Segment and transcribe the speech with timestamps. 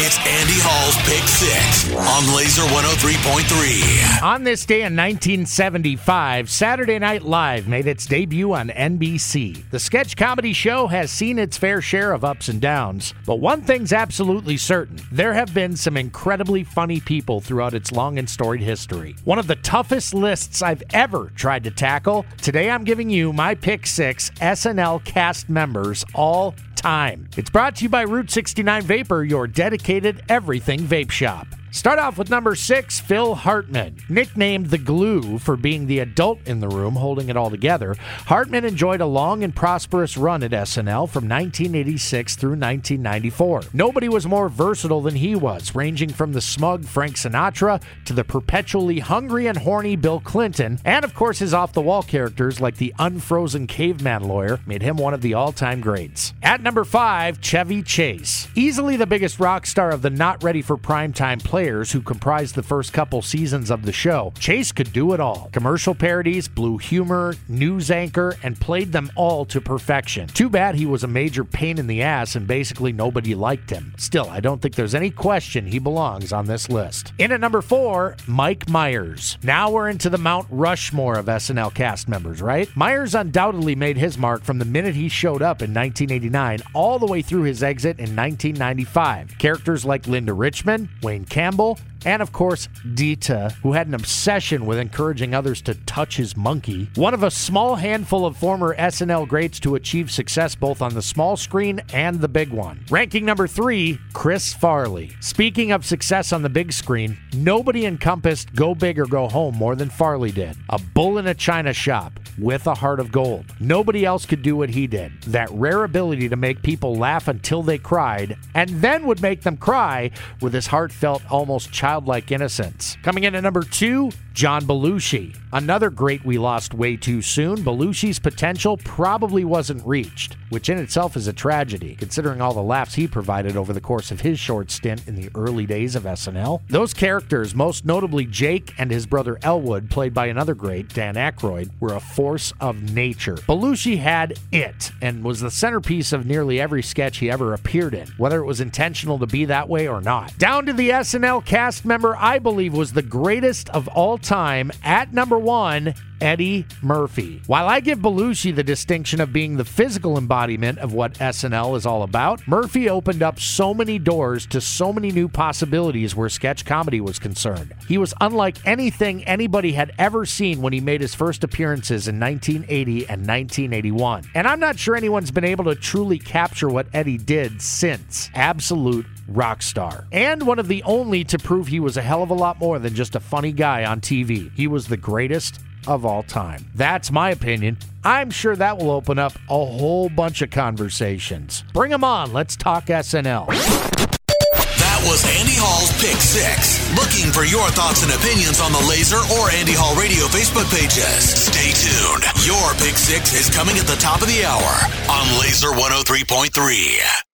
[0.00, 4.22] It's Andy Hall's Pick Six on Laser 103.3.
[4.22, 9.68] On this day in 1975, Saturday Night Live made its debut on NBC.
[9.70, 13.60] The sketch comedy show has seen its fair share of ups and downs, but one
[13.60, 18.62] thing's absolutely certain there have been some incredibly funny people throughout its long and storied
[18.62, 19.16] history.
[19.24, 22.24] One of the toughest lists I've ever tried to tackle.
[22.40, 27.28] Today I'm giving you my pick six SNL cast members all time.
[27.36, 31.57] It's brought to you by Route 69 Vapor, your dedicated everything vape shop.
[31.70, 33.98] Start off with number six, Phil Hartman.
[34.08, 37.94] Nicknamed the glue for being the adult in the room holding it all together,
[38.26, 43.64] Hartman enjoyed a long and prosperous run at SNL from 1986 through 1994.
[43.74, 48.24] Nobody was more versatile than he was, ranging from the smug Frank Sinatra to the
[48.24, 52.76] perpetually hungry and horny Bill Clinton, and of course his off the wall characters like
[52.76, 56.32] the unfrozen caveman lawyer made him one of the all time greats.
[56.42, 58.48] At number five, Chevy Chase.
[58.54, 62.54] Easily the biggest rock star of the not ready for primetime play players who comprised
[62.54, 64.32] the first couple seasons of the show.
[64.38, 69.44] Chase could do it all commercial parodies, blue humor, news anchor, and played them all
[69.44, 70.28] to perfection.
[70.28, 73.92] Too bad he was a major pain in the ass and basically nobody liked him.
[73.98, 77.12] Still, I don't think there's any question he belongs on this list.
[77.18, 79.36] In at number four, Mike Myers.
[79.42, 82.68] Now we're into the Mount Rushmore of SNL cast members, right?
[82.76, 87.06] Myers undoubtedly made his mark from the minute he showed up in 1989 all the
[87.06, 89.36] way through his exit in 1995.
[89.38, 94.66] Characters like Linda Richman, Wayne Campbell, Campbell, and of course, Dieter, who had an obsession
[94.66, 96.90] with encouraging others to touch his monkey.
[96.94, 101.00] One of a small handful of former SNL greats to achieve success both on the
[101.00, 102.84] small screen and the big one.
[102.90, 105.16] Ranking number three, Chris Farley.
[105.20, 109.74] Speaking of success on the big screen, nobody encompassed Go Big or Go Home more
[109.74, 110.54] than Farley did.
[110.68, 113.46] A bull in a china shop with a heart of gold.
[113.60, 115.12] Nobody else could do what he did.
[115.22, 119.56] That rare ability to make people laugh until they cried, and then would make them
[119.56, 122.96] cry with his heartfelt, almost childlike innocence.
[123.02, 125.36] Coming in at number two, John Belushi.
[125.52, 127.56] Another great we lost way too soon.
[127.56, 132.94] Belushi's potential probably wasn't reached, which in itself is a tragedy, considering all the laughs
[132.94, 136.60] he provided over the course of his short stint in the early days of SNL.
[136.68, 141.70] Those characters, most notably Jake and his brother Elwood, played by another great, Dan Aykroyd,
[141.80, 143.38] were a force of nature.
[143.48, 148.06] Belushi had it and was the centerpiece of nearly every sketch he ever appeared in,
[148.18, 150.38] whether it was intentional to be that way or not.
[150.38, 155.12] Down to the SNL cast member I believe was the greatest of all time at
[155.12, 157.40] number one, Eddie Murphy.
[157.46, 161.86] While I give Belushi the distinction of being the physical embodiment of what SNL is
[161.86, 166.64] all about, Murphy opened up so many doors to so many new possibilities where sketch
[166.64, 167.74] comedy was concerned.
[167.86, 172.20] He was unlike anything anybody had ever seen when he made his first appearances in
[172.20, 174.24] 1980 and 1981.
[174.34, 178.30] And I'm not sure anyone's been able to truly capture what Eddie did since.
[178.34, 180.06] Absolute rock star.
[180.10, 182.78] And one of the only to prove he was a hell of a lot more
[182.78, 184.50] than just a funny guy on TV.
[184.54, 186.66] He was the greatest of all time.
[186.74, 187.78] That's my opinion.
[188.04, 191.64] I'm sure that will open up a whole bunch of conversations.
[191.72, 192.32] Bring them on.
[192.32, 193.46] Let's talk SNL.
[194.78, 196.82] That was Andy Hall's Pick Six.
[196.98, 201.46] Looking for your thoughts and opinions on the Laser or Andy Hall Radio Facebook pages.
[201.46, 202.24] Stay tuned.
[202.42, 204.72] Your Pick Six is coming at the top of the hour
[205.10, 207.27] on Laser 103.3.